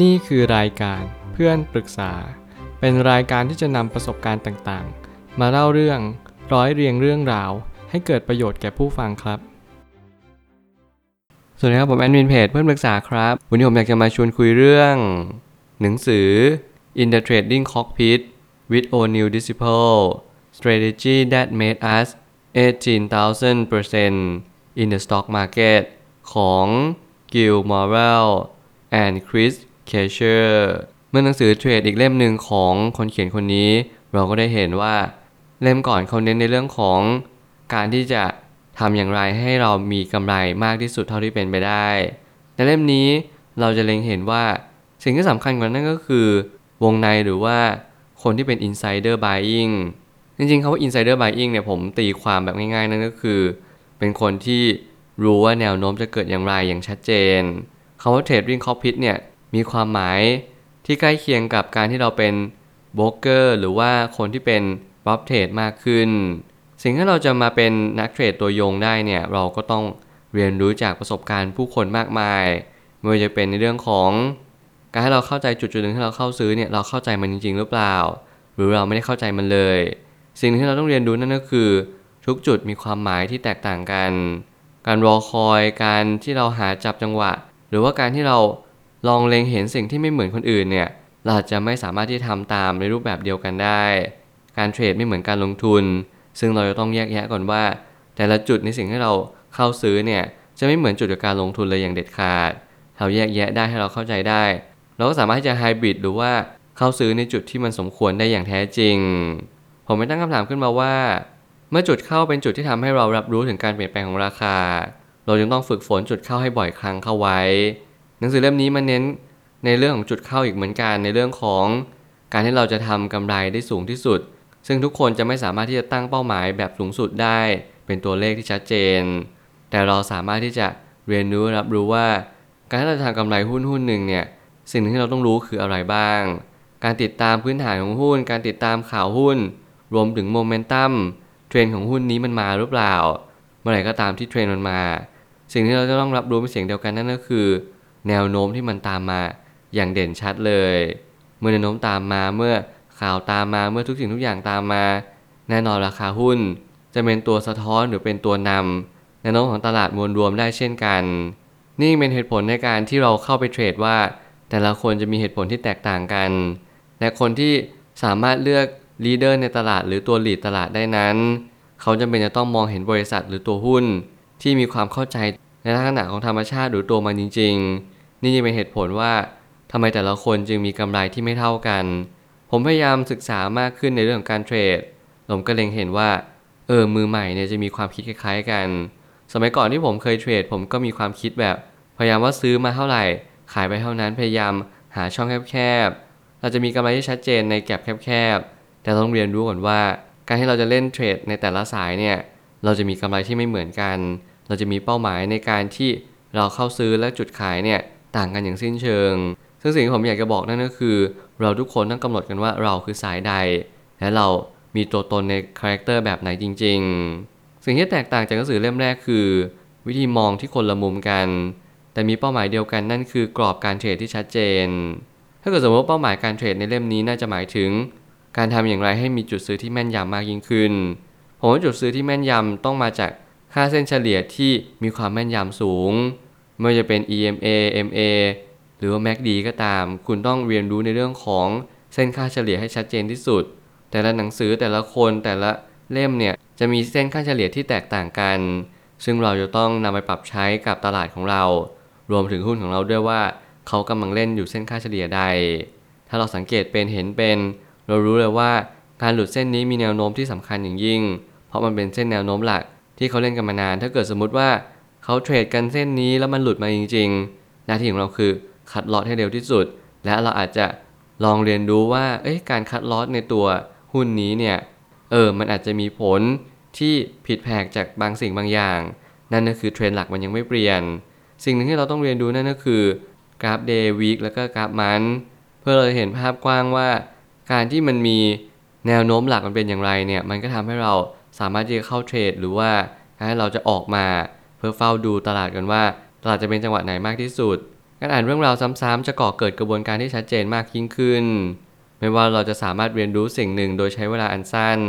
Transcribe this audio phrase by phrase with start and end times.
[0.00, 2.12] นี่คือรายการเพื่อนปรึกษา
[2.80, 6.00] เป็นรายการที่จะนำประสบการณ์ต่างๆ มาเล่าเรื่อง
[6.52, 7.50] ร้อยเรียงเรื่องราว
[7.90, 9.38] ให้เกิดประโยชน์แก่ผู้ฟังครับ
[11.58, 14.96] สวัสดีครับผมแอดมินเพจเพื่อนปรึกษาครับ วันนี้ผมอยากจะมาชวนคุยเรื่อง
[15.80, 16.28] หนังสือ
[17.00, 18.20] In the Trading Cockpit
[18.72, 20.00] with O'Neill Disciple
[20.58, 22.08] Strategy that made us
[22.54, 24.42] 18,000%
[24.80, 25.82] in the stock market
[26.32, 26.66] ของ
[27.32, 28.30] Gil Morrell
[29.02, 29.54] and Chris
[29.92, 30.46] k a s h e r
[31.10, 33.70] เมื่อหนังสือเทรดอีกเล่มหนึ่งของคนเขียนคนนี้
[34.12, 34.94] เราก็ได้เห็นว่า
[35.62, 37.00] เล่มก่อนเขาเน้นในเรื่องของ
[37.74, 38.22] การที่จะ
[38.78, 41.88] ทำอย่างไรให้เรามีกำไรมากที่สุดเท่าที่เป็นไปได้
[42.54, 43.08] ในเล่มนี้
[43.60, 44.44] เราจะเล็งเห็นว่า
[45.02, 46.26] สิ่งที่สำคัญกว่านั้นก็คือ
[46.84, 47.58] วงในหรือว่า
[48.22, 49.72] คนที่เป็น insider buying
[50.36, 53.40] จริงๆคาว่า insider buying เนี่ยผมตีความแบบง่ายๆ นั่นก็คือ
[53.98, 54.62] เป็นคนที่
[55.24, 57.40] รู้ว่าแนวโน้มจะเกิดอย่างไรอย่างชัดเจน
[58.00, 59.16] คาว่า trading cockpit เนี่ย
[59.54, 60.20] มีความหมาย
[60.86, 62.34] ที่ใกล้เคียงกับการที่เราเป็น
[62.94, 64.62] โบรกเกอร์หรือว่าคนที่เป็น
[65.06, 66.10] บ๊อบเทรดมากขึ้น
[66.82, 69.84] สิ่งที่เราจะมาเป็นนักเทรดตัวยงได้เนี่ย เราก็ต้อง
[70.34, 72.44] เรียนรู้จากประสบการณ์ผู้คนมากมาย
[72.98, 74.10] ไม่ว่าจะเป็นในเรื่องของ
[74.92, 77.96] การให้เราเข้าใจจุดจุดหนึ่งที่เราเข้าซื้อเนี่ยเราเข้าใจมันจริง ๆ หรือเปล่า
[78.54, 79.78] หรือเราไม่ได้เข้าใจมันเลย
[80.40, 81.70] สิ่งที่เราต้องเรียนรู้นั่นก็คือ
[82.26, 84.12] ทุกจุดมีความหมายที่แตกต่างกัน
[84.86, 87.32] การรอคอยการที่เราหาจับจังหวะ
[87.70, 88.38] หรือว่าการที่เรา
[89.08, 90.88] ลองเล็งเห็นสิ่งที่ไม่เหมือนคนอื่นเนี่ย
[91.26, 93.84] เราจะไม่สามารถที่ทำตามในรูปแบบเดียวกันได้
[94.58, 95.84] การเทรดไม่เหมือนการลงทุน
[96.40, 97.62] ซึ่งเราจะต้องแยกแยะก่อนว่า
[98.16, 99.12] แต่ละจุดในสิ่งที่เรา
[99.54, 100.22] เข้าซื้อเนี่ย
[100.58, 102.52] จะไม่เหมือนจุดกับการลงทุนเลยอย่างเด็ดขาด
[102.98, 104.44] เราแยกแยะได้ให้เราเข้าใจได้
[104.96, 106.30] เราก็สามารถที่จะไฮบริดหรือว่า
[106.76, 108.96] เข้าซื้อในจุดที่มันสมควรได้อย่างแท้จริง
[109.86, 110.94] ผมไม่ตั้งคำถามขึ้นมาว่า
[111.70, 114.56] เมื่อจุดเข้าเป็นจุดที่ทำให้เรารับรู้ถึงการเปลี่ยนแปลงของราคา
[115.26, 117.40] เราจึงต้องฝึกฝนจุดเข้าให้บ่อยครั้งเข้าไว้
[118.22, 119.04] หนังสือเล่มนี้มันเน้น
[119.64, 121.66] ในเรื่องของจุดเข้าอีกเหมือนกันในเรื่องของ
[122.32, 124.20] การที่เราจะทำกำไรได้สูงที่สุด
[124.66, 127.40] ซึ่งทุกคนจะไม่สามารถที่จะตั้งเป้าหมายแบบสูงสุดได้
[127.86, 129.02] เป็นตัวเลขที่ชัดเจน
[129.70, 130.66] แต่เราสามารถที่จะ
[131.08, 132.06] เรียนรู้รับรู้ว่า
[132.68, 134.24] การที่เราจะทำกำไรหุ้นหุ้นหนึ่งเนี่ย
[134.70, 136.20] สิ่งที่เราต้องรู้คืออะไรบ้าง
[136.84, 139.38] การติดตามพื้นฐานของหุ้น การติดตามข่าวหุ้น
[139.94, 140.92] รวมถึงโมเมนตัม
[141.48, 142.94] เทรนของหุ้นนี้มันมาหรือเปล่า
[143.60, 144.80] เมื่อไหร่ก็ตามที่เทรนมันมา
[145.52, 147.46] สิ่งที่เราจะต้องรับรู้เป็นเสียงเดียวกันนั่นก็คือ
[148.08, 149.20] แนวโน้มที่มันตามมา
[149.74, 150.76] อย่างเด่นชัดเลย
[151.38, 152.54] เมื่อแนวโน้มตามมาเมื่อ
[153.00, 154.84] ข่าวตามมาเมื่อทุกสิ่งทุกอย่างตามมา
[155.48, 156.38] แน่นอนราคาหุ้น
[156.94, 161.02] จะเป็นตัวสะท้อนหรือเป็นตัวนำแนวโน้มของตลาดมวลรวมได้เช่นกัน
[161.80, 163.96] นี่เป็นเหตุผลในการที่เราเข้าไปเทรดว่า
[164.50, 166.30] แต่ละคนจะมีเหตุผลที่แตกต่างกัน
[167.00, 167.52] และคนที่
[168.02, 168.66] สามารถเลือก
[169.04, 171.16] ลีดเดอร์ในตลาดหรือตัวหลีดตลาดได้นั้น
[171.80, 173.84] เขาจำเป็นจะต้องมองเห็นบริษัทหรือตัวหุ้น
[174.42, 175.18] ที่มีความเข้าใจ
[175.62, 177.54] ในลักษณะของธรรมชาติหรือตัวมันจริง
[177.90, 179.12] ๆ นี่จะเป็นเหตุผลว่า
[179.72, 181.84] ทำไมแต่ละคนจึงมีกำไรที่ไม่เท่ากัน
[182.50, 184.78] ผมพยายามศึกษามากขึ้นในเรื่องของการเทรด
[185.30, 186.10] ผมก็เล็งเห็นว่า
[186.68, 188.66] เออ มือใหม่เนี่ยจะมีความคิดคล้าย ๆ กัน
[189.32, 191.56] สมัยก่อนที่ผมเคยเทรด ผมก็มีความคิดแบบ
[191.98, 193.04] พยายามว่าซื้อมาเท่าไหร่
[193.52, 194.52] ขายไปเท่านั้น พยายาม
[194.96, 195.56] หาช่องแค
[195.86, 199.80] บๆ เราจะมีกำไรที่ชัดเจนในแก็บแคบๆ แต่ต้องเรียนรู้ก่อนว่า
[200.26, 202.16] การที่เราจะเล่นเทรดในแต่ละสายเนี่ย
[202.64, 203.98] เราจะมีกำไรที่ไม่เหมือนกัน
[204.52, 205.90] เราจะมีเป้าหมายในการที่
[206.36, 207.80] เราเข้าซื้อและจุดขายเนี่ย
[208.16, 209.14] ต่างกันอย่างสิ้นเชิง
[209.62, 210.96] ซึ่งสิ่งที่ผมอยากจะบอกนั่นก็คือ
[211.40, 213.32] เราทุกคนต้องกำหนดกันว่าเราคือสายใด
[214.00, 214.26] และเรา
[214.76, 216.80] มีตัวตนใน character แบบไหนจริง
[217.22, 219.26] ๆ สิ่งที่แตกต่างจากหนังสือเล่มแรกคือ
[219.86, 221.28] วิธีมองที่คนละมุมกัน
[221.92, 224.66] แต่มีเป้าหมายเดียวกันนั่นคือกรอบการเทรดที่ชัดเจน
[225.42, 227.70] ถ้าเกิดสมมติว่าเป้าหมายการเทรดในเล่มนี้น่าจะหมายถึง
[228.36, 230.72] การทำอย่างไรให้มีจุดซื้อที่แม่นยำมากยิ่งขึ้น
[231.40, 233.10] ผมว่าจุดซื้อที่แม่นยำต้องมาจาก
[233.52, 234.52] ค่าเส้นเฉลี่ยที่
[234.82, 235.92] มีความแม่นยำสูง
[236.58, 237.46] ไม่ว่าจะเป็น EMA
[237.86, 238.00] MA
[238.78, 241.48] หรือว่า MACD ก็ตาม คุณต้องเรียนรู้ในเรื่องของ
[241.94, 243.42] เส้นค่าเฉลี่ยให้ชัดเจนที่สุด
[243.90, 245.50] แต่ละหนังสือแต่ละคนแต่ละ
[245.92, 248.38] เล่มเนี่ยจะมีเส้นค่าเฉลี่ยที่แตกต่างกัน
[249.04, 251.42] ซึ่งเราจะต้องนำไปปรับใช้กับตลาดของเรา
[252.10, 253.20] รวมถึงหุ้นของเราด้วยว่า
[253.68, 255.22] เขากำลังเล่นอยู่เส้นค่าเฉลี่ยใด
[256.08, 257.38] ถ้าเราสังเกตเป็นเห็นเป็น
[257.88, 258.50] เรารู้เลยว่า
[259.02, 261.02] การหลุดเส้นนี้มีแนวโน้มที่สำคัญอย่างยิ่ง
[261.48, 262.62] เพราะมันเป็นเส้นแนวโน้มหลัก
[262.98, 264.48] ที่เขาเล่นกันมานาน ถ้าเกิดสมมุติว่า
[265.04, 267.08] เขาเทรดกันเส้นนี้แล้วมันหลุดมาจริง
[267.38, 268.32] ๆ หน้าที่ของเราคือ
[268.72, 269.66] cut loss ให้เร็วที่สุด
[270.04, 270.66] และเราอาจจะ
[271.24, 273.46] ลองเรียนรู้ว่าเอ้ยการ cut loss ในตัว
[273.92, 274.56] หุ้นนี้เนี่ย
[275.10, 276.20] เออมันอาจจะมีผล
[276.78, 276.94] ที่
[277.26, 278.78] ผิดแผกจากบางสิ่งบางอย่าง
[279.32, 280.82] นั่นก็คือเทรนด์หลักมันยังไม่เปลี่ยน
[281.44, 282.82] สิ่งหนึ่งที่เราต้องเรียนรู้นั่นก็คือ
[283.42, 285.02] กราฟ day week แล้วก็กราฟ month
[285.60, 286.88] เพื่อเราจะเห็นภาพกว้างว่า
[287.52, 288.18] การที่มันมี
[288.88, 290.92] แนวโน้มหลักมันเป็นอย่างไรเนี่ยมันก็ทำให้เรา
[291.38, 292.70] สามารถที่จะเข้าเทรด หรือว่า
[293.26, 294.06] ให้เราจะออกมา
[294.58, 295.82] เพื่อเฝ้าดูตลาดกันว่า
[296.22, 297.56] ตลาดจะเป็นจังหวะไหนมากที่สุด
[298.00, 301.24] การอ่านเรื่องราวซ้ำๆจะก่อเกิดกระบวนการที่ชัดเจนมากยิ่งขึ้น
[302.00, 304.80] ไม่ว่าเราจะสามารถเรียนรู้สิ่งหนึ่งโดยใช้เวลาอันสั้น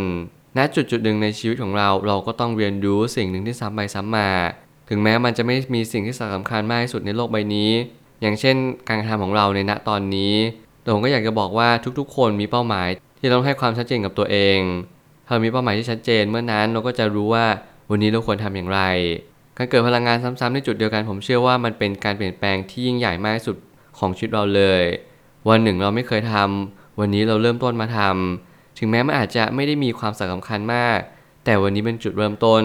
[0.58, 4.30] ณ จุดจุดหนึ่งในชีวิตของเราเราก็ต้องเรียนรู้สิ่งหนึ่งที่ซ้ำไปซ้ำมา
[4.90, 7.72] ถึงแม้มันจะไม่มีสิ่งที่สำคัญมากที่สุดในโลกใบนี้
[8.22, 8.56] อย่างเช่น
[8.88, 10.34] การกระทำของเราในณตอนนี้
[10.82, 11.70] แต่ผมก็อยากจะบอกว่า
[12.00, 14.60] ทุกๆ คนมีเป้าหมายที่ต้องให้ความชัดเจนกับตัวเอง
[15.28, 17.46] เรามีเป้าหมายที่ชัดเจน เมื่อนั้นเราก็จะรู้ว่า
[17.90, 18.82] วันนี้เราควรทำอย่างไร
[19.58, 23.58] การเกิดพลังงานซ้ำๆในจุดเดียวกัน ผมเชื่อว่ามันเป็นการเปลี่ยนแปลงที่ยิ่งใหญ่มากที่สุด
[23.98, 24.84] ของชีวิตเราเลย
[25.50, 31.00] วันหนึ่งเราไม่เคยทำวันนี้เราเริ่มต้นมาทำถึงแม้มันอาจจะไม่ได้มีความสำคัญมาก
[31.46, 32.64] แต่วันนี้เป็นจุดเริ่มต้น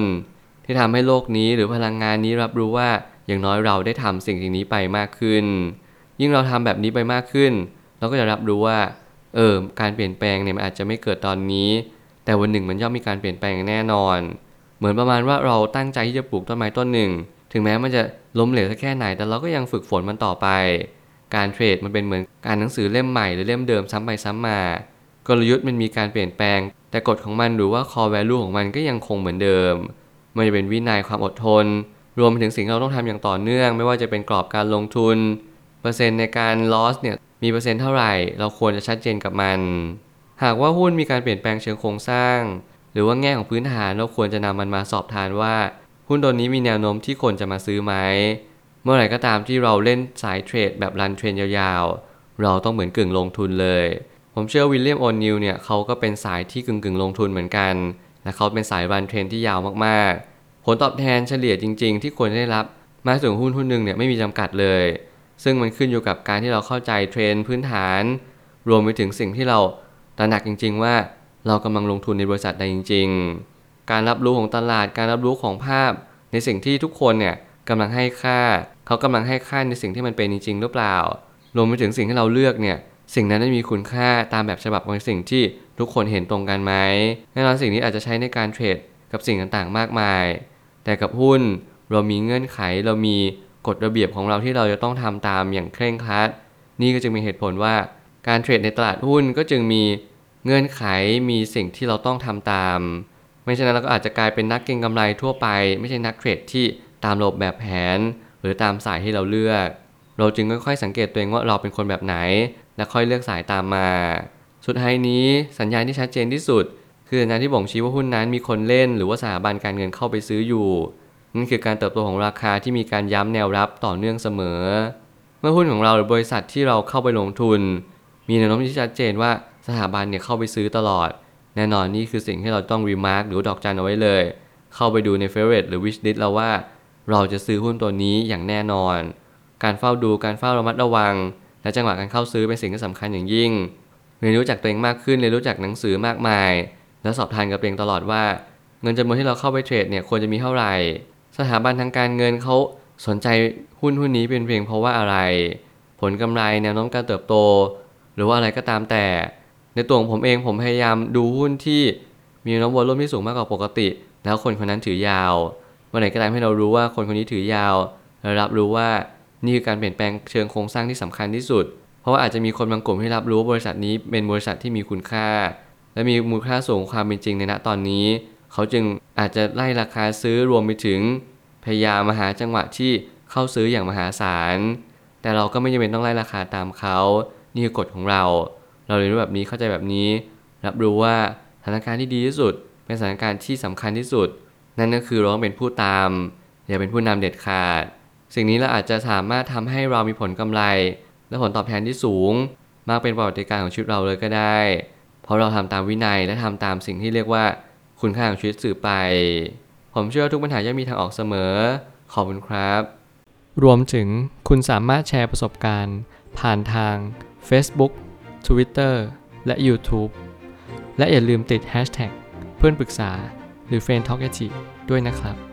[0.64, 2.88] ที่ทำให้โลกนี้หรือพลังงานนี้รับรู้ว่า
[3.26, 5.44] อย่างน้อยเราได้ทำสิ่งสิ่งนี้ไปมากขึ้น
[6.20, 7.52] ยิ่งเราทำแบบนี้ไปมากขึ้น
[7.98, 8.78] เราก็จะรับรู้ว่า
[9.34, 11.70] เออการเปลี่ยนแปลงเนี่ยมันอาจจะไม่เกิดตอนนี้
[12.28, 14.18] แต่วันหนึ่งมันย่อมมีการเปลี่ยนแปลงแน่นอน
[14.78, 17.10] เหมือนประมาณว่าเราตั้งใจที่จะปลูกต้นไม้ต้นหนึ่ง
[17.52, 18.02] ถึงแม้มันจะ
[18.38, 20.46] ล้มเหลวสักแค่ไหน แต่เราก็ยังฝึกฝนมันต่อไป
[21.34, 24.60] การเทรดมันเป็นเหมือนการหนังสือเล่มใหม่หรือเล่มเดิมซ้ำไปซ้ำมา
[25.28, 26.58] กลยุทธ์มันมีการเปลี่ยนแปลง
[26.90, 29.74] แต่กฎของมันหรือว่า core value ของมันก็ยังคงเหมือนเดิม
[30.36, 31.66] มันจะเป็นวินัยความอดทน
[32.18, 35.16] รวมไปถึงสิ่งที่เราต้องทำอย่างต่อเนื่อง ไม่ว่าจะเป็นกรอบการลงทุน
[35.80, 39.60] เปอร์เซ็นต์ในการ loss เนี่ยมีเปอร์เซ็นต์เท่าไหร่ เราควรจะชัดเจนกับมัน
[40.42, 42.40] หากว่าหุ้นมีการเปลี่ยนแปลงเชิงโครงสร้าง
[42.92, 45.56] หรือว่าแง่ของพื้นฐานเราควรจะนำมันมาสอบทานว่า
[46.08, 47.94] หุ้นตัวนี้มีแนวโน้มที่คนจะมาซื้อไหม
[48.82, 53.86] เมื่อไหร่ก็ตามที่เราเล่นสายเทรดแบบ run trend ยาวๆ เราต้องเหมือนกึ่งลงทุนเลย
[54.34, 57.74] ผมเชื่อวิลเลียมโอนิลเนี่ยเขาก็เป็นสายที่กึ่งกึ่งลงทุนเหมือนกัน
[58.22, 62.64] และเขาเป็นสายรันเทรนที่ยาวมากๆ ผลตอบแทนเฉลี่ยจริง ๆ ที่ควรได้รับ
[63.06, 64.84] มาถึงหุ้นหุ้นหนึ่งเนี่ยไม่มีจำกัดเลย
[65.44, 68.02] ซึ่งมันขึ้นอยู่กับการที่เราเข้าใจเทรนพื้นฐาน
[68.68, 69.58] รวมไปถึงสิ่งที่เรา
[70.18, 70.94] ตระหนักจริง ๆ ว่า
[71.46, 73.08] เรากำลังลงทุนในบริษัทใดจริง
[73.50, 75.92] ๆ การรับรู้ของตลาดการรับรู้ของภาพ
[76.32, 77.34] ในสิ่งที่ทุกคนเนี่ย
[77.68, 78.40] กำลังให้ค่า
[78.86, 80.96] เขากำลังให้ค่าในสิ่งที่มันเป็นจริง ๆ หรือเปล่า
[81.56, 82.76] รวมไปถึงสิ่งที่เราเลือกเนี่ย
[83.14, 85.42] สิ่งนั้นได้มีคุณค่าตามแบบฉบับของสิ่งที่
[85.78, 86.74] ทุกคนเห็นตรงกันไหม
[87.32, 88.76] แน่นอนสิ่งนี้อาจจะใช้ในการเทรด
[89.12, 90.24] กับสิ่งต่างๆ มากมาย
[90.84, 91.40] แต่กับหุ้น
[91.90, 93.16] เรามีเงื่อนไขเรามี
[93.66, 96.28] กฎระเบียบของเราที่เราจะต้องทำตามอย่างเคร่งครัด
[96.80, 97.74] นี่ก็จึงมีเหตุผลว่า
[98.28, 99.82] การเทรดในตลาดหุ้นก็จึงมี
[100.50, 100.82] เงื่อนไข
[101.30, 102.78] มีสิ่งที่เราต้องทำตาม
[103.44, 105.46] ไม่ฉะนั้นเราก็อาจจะกลายเป็นนักเก็งกำไรทั่วไป
[105.80, 106.64] ไม่ใช่นักเทรดที่
[107.04, 107.66] ตามระบบแบบแผ
[107.96, 107.98] น
[108.40, 109.68] หรือตามสายที่เราเลือก
[110.18, 112.16] เราจึงค่อยๆสังเกตตัวเองว่าเราเป็นคนแบบไหน
[112.76, 113.88] และค่อยเลือกสายตามมา
[114.66, 115.24] สุดท้ายนี้
[115.60, 116.64] สัญญาณที่ชัดเจนที่สุด
[117.08, 120.68] คือสัญญาณที่บ่งชี้ว่าหุ้นนั้นมีคนเล่น หรือว่าสถาบันการเงินเข้าไปซื้ออยู่
[121.34, 124.62] นั่นคือการเติบโตของราคาที่มีการย้ำแนวรับต่อเนื่องเสมอ
[125.40, 127.60] เมื่อหุ้นของเราหรือบริษัทที่เราเข้าไปลงทุน
[128.28, 129.30] มีแนวโน้มที่ชัดเจนว่า
[129.68, 131.10] สถาบันเนี่ยเข้าไปซื้อตลอด
[131.56, 134.22] แน่นอนนี่คือสิ่งที่เราต้อง remark หรือดอกจันเอาไว้เลย
[134.74, 136.50] เข้าไปดูใน favorite หรือ wishlist เราว่า
[137.10, 138.98] เราจะซื้อหุ้นตัวนี้อย่างแน่นอน
[139.64, 141.14] การเฝ้าดูการเฝ้าระมัดระวัง
[141.62, 143.50] และจังหวะการเข้าซื้อเป็นสิ่งที่สำคัญอย่างยิ่ง
[144.20, 146.52] เรียนรู้จักตัวเองมากขึ้นเรียนรู้จักหนังสือมากมาย
[147.02, 148.24] และสอบทานกับตัวเองตลอดว่า
[148.82, 150.74] เงินจำนวนที่เราเข้าไปเทรดเนี่ยควรจะมีเท่าไหร่
[151.38, 152.56] สถาบันทางการเงินเขา
[153.06, 153.28] สนใจ
[153.80, 155.16] หุ้นหุ้นนี้เป็นเพียงเพราะว่าอะไร
[156.00, 157.34] ผลกำไรแนวโน้มการเติบโต
[158.14, 159.04] หรือว่าอะไรก็ตามแต่
[159.78, 161.82] ในตัวของผมเองผมพยายามดูหุ้นที่
[162.44, 163.88] มีแนวโน้มวอลุ่มที่สูงมากกว่าปกติ
[164.24, 165.34] แล้วคนคนนั้นถือยาว
[165.88, 167.74] เมื่อไหร่ก็ตามให้เรารู้ว่าคนคนนี้ถือยาว
[168.22, 168.88] เรารับรู้ว่า
[169.44, 171.64] นี่คือการเปลี่ยนแปลงเชิงโครงสร้างที่สำคัญที่สุด
[172.00, 175.28] เพราะว่าอาจจะมีคนบางกลุ่มที่รับรู้ว่าบริษัทนี้เป็นบริษัทที่มีคุณค่า
[175.94, 178.06] และมีมูลค่าสูงความเป็นจริงในณตอนนี้
[178.52, 178.84] เขาจึง
[179.18, 181.00] อาจจะไล่ราคาซื้อรวมไปถึง
[181.64, 182.90] พยายามมาหาจังหวะที่
[183.30, 184.56] เข้าซื้ออย่างมหาศาล
[185.22, 186.98] แต่เราก็ไม่จำเป็นต้องไล่ราคาตามเขา
[187.54, 188.24] นี่คือกฎของเรา
[188.88, 190.08] เราเรียนรู้แบบนี้เข้าใจแบบนี้
[190.66, 191.16] รับรู้ว่า
[191.60, 192.54] สถานการณ์ที่ดีที่สุด
[192.86, 194.28] เป็นสถานการณ์ที่สำคัญที่สุด
[194.78, 196.10] นั่นก็คือร้องเป็นผู้ตาม
[196.66, 197.82] อย่าเป็นผู้นำเด็ดขาด
[198.34, 200.62] สิ่งนี้เราอาจจะสามารถทำให้เรามีผลกำไร
[201.28, 202.32] และผลตอบแทนที่สูง
[202.88, 204.58] มากเป็นประวัติการของชีวิตเราเลยก็ได้
[205.22, 207.44] เพราะเราทำตามวินัยและทำตามสิ่งที่เรียกว่า
[208.00, 208.90] คุณค่าของชีวิตสื่อไป
[209.94, 211.54] ผมเชื่อว่าทุกปัญหาย่อมมีทางออกเสมอ
[212.12, 212.82] ขอบคุณครับ
[213.62, 214.08] รวมถึง
[214.48, 215.98] คุณสามารถแชร์ประสบการณ์
[216.38, 216.96] ผ่านทาง
[217.48, 217.92] Facebook
[218.46, 218.94] Twitter
[219.46, 220.12] และ YouTube
[220.98, 222.12] และอย่าลืมติด Hashtag
[222.56, 223.10] เพื่อนปรึกษา
[223.68, 224.22] หรือ f r ร e n d t a l k
[224.90, 225.47] ด้วยนะครับ